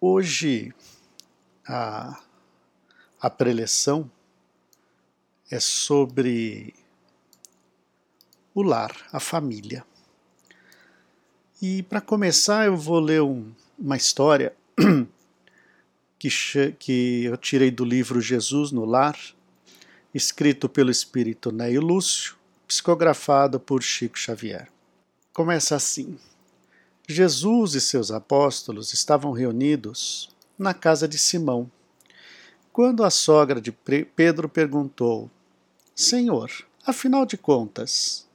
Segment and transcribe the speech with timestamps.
[0.00, 0.72] Hoje
[1.66, 2.22] a,
[3.20, 4.08] a preleção
[5.50, 6.72] é sobre
[8.54, 9.84] o lar, a família.
[11.60, 14.54] E para começar, eu vou ler um, uma história
[16.16, 16.28] que,
[16.78, 19.18] que eu tirei do livro Jesus no Lar,
[20.14, 22.36] escrito pelo espírito Neio Lúcio,
[22.68, 24.68] psicografado por Chico Xavier.
[25.32, 26.16] Começa assim.
[27.10, 31.70] Jesus e seus apóstolos estavam reunidos na casa de Simão,
[32.70, 35.30] quando a sogra de Pedro perguntou:
[35.94, 36.50] Senhor,
[36.84, 38.28] afinal de contas,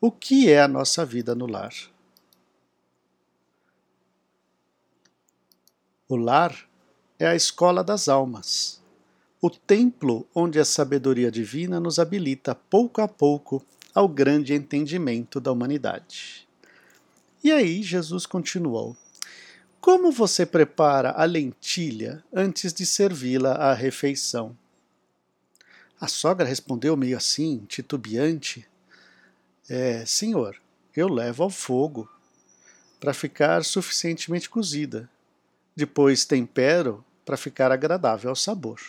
[0.00, 1.74] o que é a nossa vida no lar?
[6.08, 6.68] O lar
[7.18, 8.80] é a escola das almas,
[9.42, 13.60] o templo onde a sabedoria divina nos habilita pouco a pouco
[13.92, 16.47] ao grande entendimento da humanidade.
[17.42, 18.96] E aí Jesus continuou:
[19.80, 24.56] Como você prepara a lentilha antes de servi-la à refeição?
[26.00, 28.66] A sogra respondeu meio assim, titubeante:
[29.68, 30.60] É, senhor,
[30.96, 32.08] eu levo ao fogo
[32.98, 35.08] para ficar suficientemente cozida.
[35.76, 38.80] Depois tempero para ficar agradável ao sabor.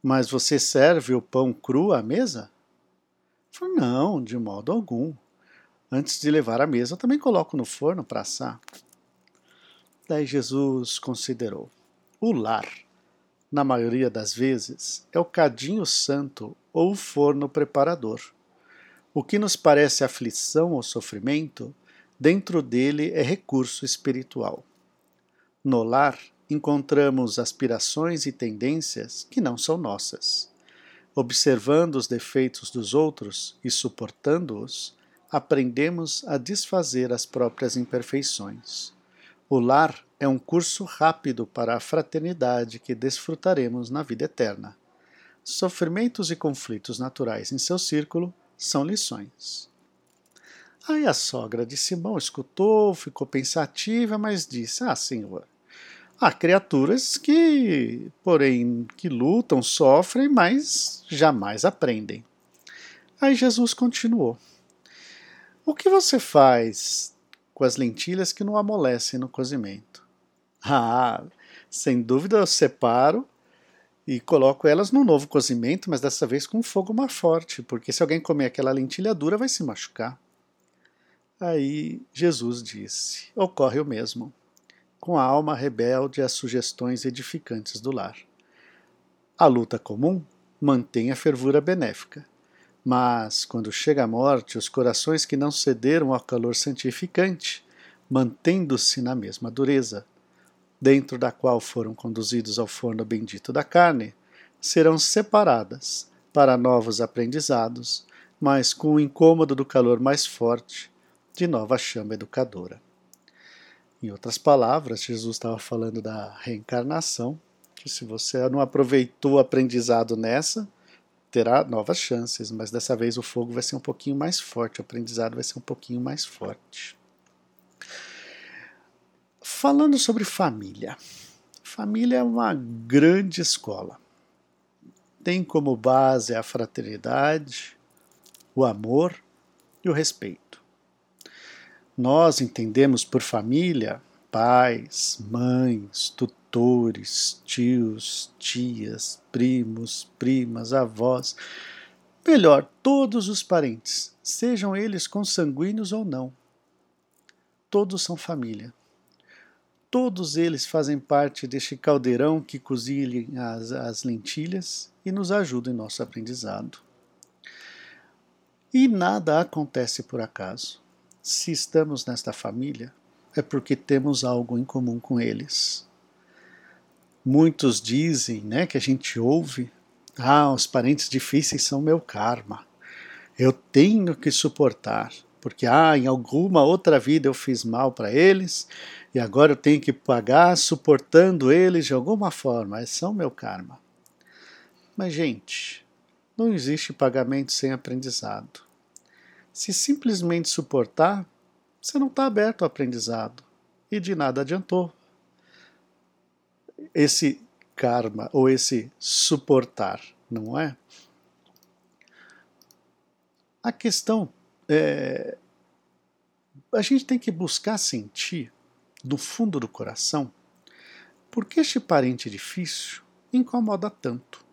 [0.00, 2.50] Mas você serve o pão cru à mesa?
[3.60, 5.14] Não, de modo algum.
[5.96, 8.60] Antes de levar à mesa, também coloco no forno para assar.
[10.08, 11.70] Daí Jesus considerou:
[12.20, 12.68] o lar,
[13.48, 18.20] na maioria das vezes, é o cadinho santo ou o forno preparador.
[19.14, 21.72] O que nos parece aflição ou sofrimento,
[22.18, 24.64] dentro dele é recurso espiritual.
[25.62, 26.18] No lar,
[26.50, 30.50] encontramos aspirações e tendências que não são nossas.
[31.14, 34.92] Observando os defeitos dos outros e suportando-os,
[35.30, 38.92] aprendemos a desfazer as próprias imperfeições.
[39.48, 44.76] O lar é um curso rápido para a fraternidade que desfrutaremos na vida eterna.
[45.42, 49.68] Sofrimentos e conflitos naturais em seu círculo são lições.
[50.88, 55.46] Aí a sogra de Simão escutou, ficou pensativa, mas disse: Ah, senhor,
[56.20, 62.24] há criaturas que, porém, que lutam, sofrem, mas jamais aprendem.
[63.20, 64.38] Aí Jesus continuou:
[65.64, 67.14] o que você faz
[67.54, 70.06] com as lentilhas que não amolecem no cozimento?
[70.62, 71.24] Ah,
[71.70, 73.26] sem dúvida eu separo
[74.06, 78.02] e coloco elas no novo cozimento, mas dessa vez com fogo mais forte, porque se
[78.02, 80.18] alguém comer aquela lentilha dura vai se machucar.
[81.40, 84.32] Aí Jesus disse: ocorre o mesmo,
[85.00, 88.16] com a alma rebelde às sugestões edificantes do lar.
[89.38, 90.22] A luta comum
[90.60, 92.26] mantém a fervura benéfica
[92.84, 97.64] mas, quando chega a morte, os corações que não cederam ao calor santificante,
[98.10, 100.04] mantendo-se na mesma dureza,
[100.78, 104.14] dentro da qual foram conduzidos ao forno bendito da carne,
[104.60, 108.04] serão separadas para novos aprendizados,
[108.38, 110.92] mas com o incômodo do calor mais forte
[111.32, 112.82] de nova chama educadora.
[114.02, 117.40] Em outras palavras, Jesus estava falando da reencarnação,
[117.74, 120.68] que se você não aproveitou o aprendizado nessa,
[121.34, 124.82] terá novas chances, mas dessa vez o fogo vai ser um pouquinho mais forte, o
[124.82, 126.96] aprendizado vai ser um pouquinho mais forte.
[129.42, 130.96] Falando sobre família.
[131.60, 133.98] Família é uma grande escola.
[135.24, 137.76] Tem como base a fraternidade,
[138.54, 139.20] o amor
[139.84, 140.62] e o respeito.
[141.98, 144.00] Nós entendemos por família
[144.30, 146.43] pais, mães, tutores,
[147.44, 151.34] tios, tias, primos, primas, avós,
[152.26, 156.32] melhor, todos os parentes, sejam eles consanguíneos ou não.
[157.68, 158.72] Todos são família.
[159.90, 165.74] Todos eles fazem parte deste caldeirão que cozinha as, as lentilhas e nos ajuda em
[165.74, 166.78] nosso aprendizado.
[168.72, 170.80] E nada acontece por acaso.
[171.22, 172.92] Se estamos nesta família,
[173.34, 175.86] é porque temos algo em comum com eles.
[177.24, 179.70] Muitos dizem, né, que a gente ouve,
[180.18, 182.66] ah, os parentes difíceis são meu karma.
[183.38, 188.68] Eu tenho que suportar, porque ah, em alguma outra vida eu fiz mal para eles
[189.14, 192.78] e agora eu tenho que pagar suportando eles de alguma forma.
[192.78, 193.78] Eles são meu karma.
[194.96, 195.84] Mas, gente,
[196.36, 198.60] não existe pagamento sem aprendizado.
[199.52, 201.24] Se simplesmente suportar,
[201.80, 203.42] você não está aberto ao aprendizado
[203.90, 204.92] e de nada adiantou.
[206.94, 207.40] Esse
[207.74, 210.00] karma ou esse suportar,
[210.30, 210.76] não é?
[213.62, 214.32] A questão
[214.68, 215.36] é.
[216.72, 218.52] A gente tem que buscar sentir
[219.02, 220.32] do fundo do coração,
[221.30, 223.02] por que este parente difícil
[223.32, 224.44] incomoda tanto?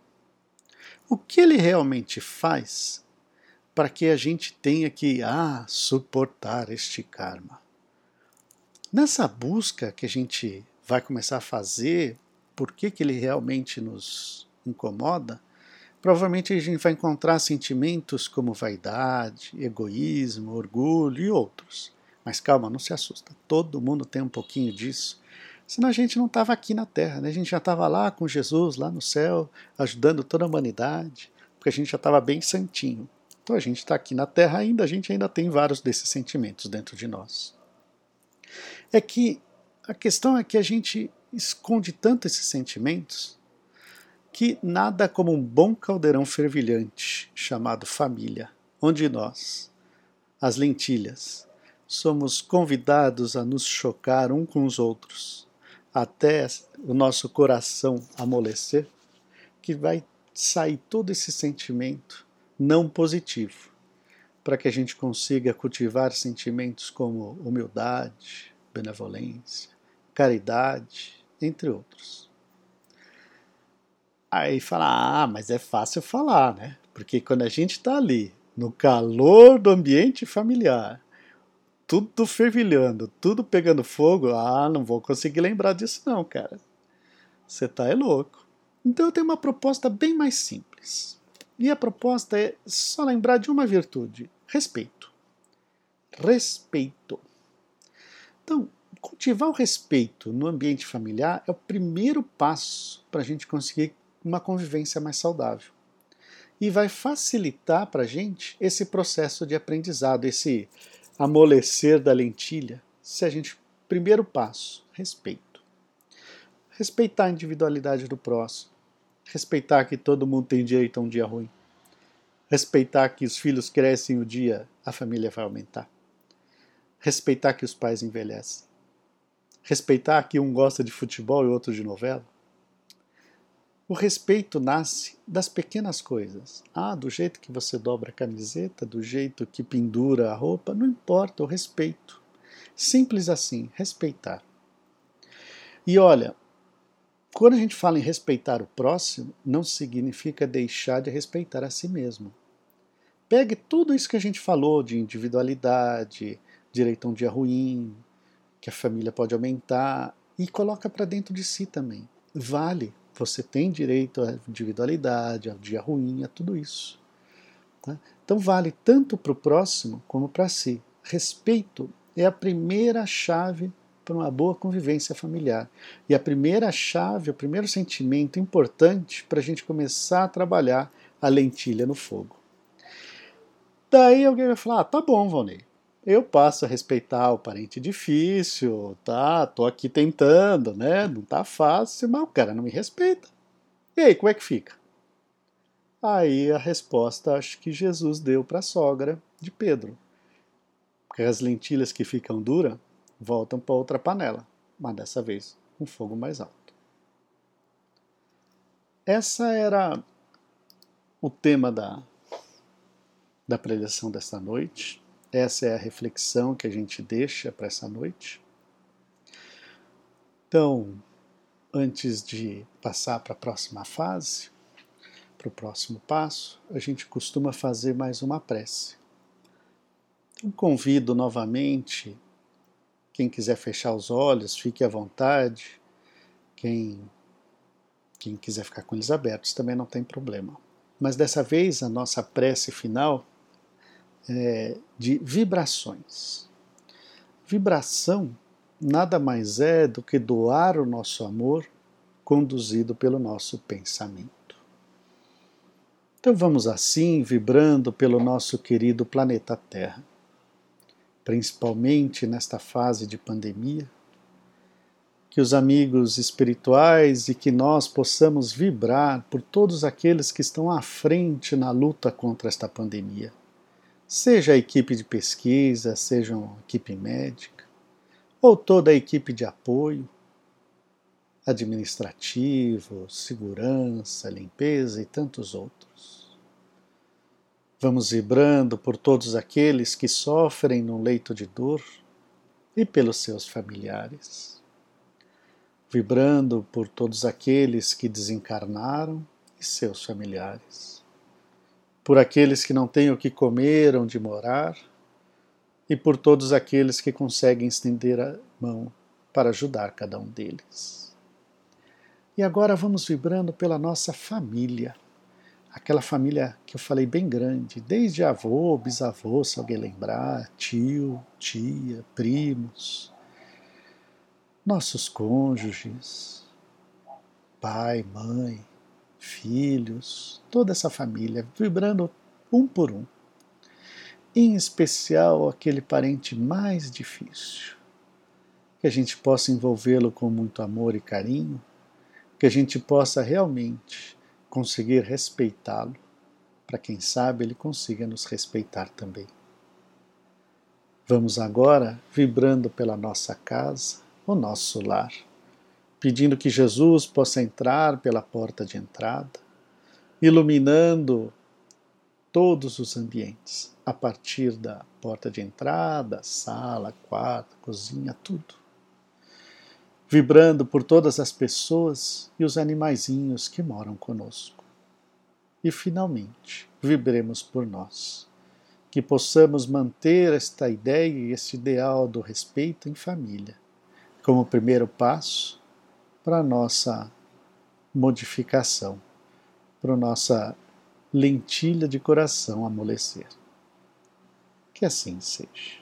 [1.08, 3.04] O que ele realmente faz
[3.74, 7.62] para que a gente tenha que ah, suportar este karma?
[8.92, 12.18] Nessa busca que a gente vai começar a fazer,
[12.56, 15.40] por que, que ele realmente nos incomoda,
[16.02, 21.92] provavelmente a gente vai encontrar sentimentos como vaidade, egoísmo, orgulho e outros.
[22.24, 23.36] Mas calma, não se assusta.
[23.48, 25.20] Todo mundo tem um pouquinho disso.
[25.66, 27.30] Senão a gente não estava aqui na Terra, né?
[27.30, 31.70] a gente já estava lá com Jesus, lá no céu, ajudando toda a humanidade, porque
[31.70, 33.08] a gente já estava bem santinho.
[33.42, 36.68] Então a gente está aqui na Terra ainda, a gente ainda tem vários desses sentimentos
[36.68, 37.56] dentro de nós.
[38.92, 39.42] É que
[39.88, 43.40] a questão é que a gente esconde tanto esses sentimentos
[44.32, 48.50] que nada como um bom caldeirão fervilhante chamado família,
[48.82, 49.70] onde nós,
[50.40, 51.48] as lentilhas,
[51.86, 55.48] somos convidados a nos chocar um com os outros,
[55.94, 56.48] até
[56.80, 58.88] o nosso coração amolecer,
[59.62, 62.26] que vai sair todo esse sentimento
[62.58, 63.70] não positivo,
[64.44, 69.70] para que a gente consiga cultivar sentimentos como humildade, benevolência,
[70.14, 72.30] caridade, entre outros.
[74.30, 76.78] Aí fala, ah, mas é fácil falar, né?
[76.94, 81.02] Porque quando a gente está ali, no calor do ambiente familiar,
[81.88, 86.60] tudo fervilhando, tudo pegando fogo, ah, não vou conseguir lembrar disso não, cara.
[87.46, 88.48] Você tá é louco.
[88.86, 91.20] Então eu tenho uma proposta bem mais simples.
[91.60, 95.12] E a proposta é só lembrar de uma virtude: respeito.
[96.18, 97.20] Respeito.
[98.44, 98.70] Então,
[99.02, 103.94] cultivar o respeito no ambiente familiar é o primeiro passo para a gente conseguir
[104.24, 105.72] uma convivência mais saudável.
[106.60, 110.70] E vai facilitar para a gente esse processo de aprendizado, esse
[111.18, 113.60] amolecer da lentilha, se a gente.
[113.90, 115.62] Primeiro passo, respeito.
[116.70, 118.72] Respeitar a individualidade do próximo.
[119.26, 121.50] Respeitar que todo mundo tem direito a um dia ruim.
[122.50, 125.90] Respeitar que os filhos crescem o dia, a família vai aumentar.
[127.00, 128.71] Respeitar que os pais envelhecem.
[129.64, 132.26] Respeitar que um gosta de futebol e outro de novela
[133.92, 136.64] o respeito nasce das pequenas coisas.
[136.74, 140.86] Ah, do jeito que você dobra a camiseta, do jeito que pendura a roupa, não
[140.86, 142.22] importa, o respeito.
[142.74, 144.42] Simples assim, respeitar.
[145.86, 146.34] E olha,
[147.34, 151.90] quando a gente fala em respeitar o próximo, não significa deixar de respeitar a si
[151.90, 152.34] mesmo.
[153.28, 156.40] Pegue tudo isso que a gente falou de individualidade,
[156.72, 157.94] direito a um dia ruim,
[158.62, 162.08] que a família pode aumentar, e coloca para dentro de si também.
[162.34, 167.00] Vale você tem direito à individualidade, ao dia ruim, a tudo isso.
[167.82, 167.98] Tá?
[168.24, 170.82] Então vale tanto para o próximo como para si.
[171.04, 173.72] Respeito é a primeira chave
[174.04, 175.70] para uma boa convivência familiar.
[176.10, 180.92] E a primeira chave, o primeiro sentimento importante para a gente começar a trabalhar
[181.22, 182.36] a lentilha no fogo.
[183.90, 185.62] Daí alguém vai falar: ah, tá bom, Valnei,
[186.06, 189.46] eu passo a respeitar o parente difícil, tá?
[189.46, 191.08] Tô aqui tentando, né?
[191.08, 193.28] Não tá fácil, mas o cara não me respeita.
[193.96, 194.74] E aí, como é que fica?
[196.02, 199.96] Aí a resposta acho que Jesus deu para a sogra de Pedro.
[201.08, 202.78] Porque as lentilhas que ficam duras
[203.20, 204.48] voltam para outra panela,
[204.80, 206.74] mas dessa vez com fogo mais alto.
[209.06, 210.04] Essa era
[211.22, 212.02] o tema da,
[213.48, 215.02] da preleção desta noite.
[215.32, 218.42] Essa é a reflexão que a gente deixa para essa noite.
[220.48, 221.02] Então,
[221.74, 224.50] antes de passar para a próxima fase,
[225.38, 228.96] para o próximo passo, a gente costuma fazer mais uma prece.
[230.36, 232.18] Então, convido novamente
[233.14, 235.80] quem quiser fechar os olhos, fique à vontade.
[236.56, 237.00] Quem,
[238.20, 240.58] quem quiser ficar com eles abertos também não tem problema.
[241.00, 243.26] Mas dessa vez a nossa prece final
[244.30, 246.50] é, de vibrações.
[247.48, 248.36] Vibração
[248.82, 251.66] nada mais é do que doar o nosso amor
[252.24, 254.56] conduzido pelo nosso pensamento.
[256.20, 260.04] Então vamos assim vibrando pelo nosso querido planeta Terra,
[261.24, 263.90] principalmente nesta fase de pandemia,
[265.30, 270.82] que os amigos espirituais e que nós possamos vibrar por todos aqueles que estão à
[270.82, 273.32] frente na luta contra esta pandemia
[274.12, 277.64] seja a equipe de pesquisa, seja a equipe médica,
[278.42, 280.08] ou toda a equipe de apoio,
[281.48, 286.38] administrativo, segurança, limpeza e tantos outros.
[287.80, 291.82] Vamos vibrando por todos aqueles que sofrem num leito de dor,
[292.76, 294.62] e pelos seus familiares,
[295.90, 299.26] vibrando por todos aqueles que desencarnaram
[299.58, 301.01] e seus familiares,
[302.04, 304.78] por aqueles que não têm o que comer, onde morar,
[305.90, 308.92] e por todos aqueles que conseguem estender a mão
[309.34, 311.16] para ajudar cada um deles.
[312.38, 314.96] E agora vamos vibrando pela nossa família
[315.74, 322.04] aquela família que eu falei bem grande, desde avô, bisavô, se alguém lembrar, tio, tia,
[322.14, 323.14] primos,
[324.66, 326.46] nossos cônjuges,
[327.60, 328.64] pai, mãe,
[329.22, 332.10] filhos, toda essa família, vibrando
[332.52, 333.06] um por um.
[334.36, 337.76] Em especial aquele parente mais difícil.
[338.80, 341.62] Que a gente possa envolvê-lo com muito amor e carinho,
[342.40, 344.18] que a gente possa realmente
[344.50, 345.96] conseguir respeitá-lo,
[346.66, 349.28] para quem sabe ele consiga nos respeitar também.
[351.06, 355.14] Vamos agora vibrando pela nossa casa, o nosso lar,
[356.02, 359.40] pedindo que Jesus possa entrar pela porta de entrada,
[360.22, 361.32] iluminando
[362.30, 368.62] todos os ambientes, a partir da porta de entrada, sala, quarto, cozinha, tudo
[370.12, 374.62] vibrando por todas as pessoas e os animaizinhos que moram conosco.
[375.64, 378.28] E finalmente, vibremos por nós,
[378.92, 383.56] que possamos manter esta ideia e este ideal do respeito em família,
[384.22, 385.61] como primeiro passo
[386.24, 387.12] para nossa
[387.94, 389.02] modificação,
[389.82, 390.56] para nossa
[391.14, 393.28] lentilha de coração amolecer.
[394.74, 395.81] Que assim seja.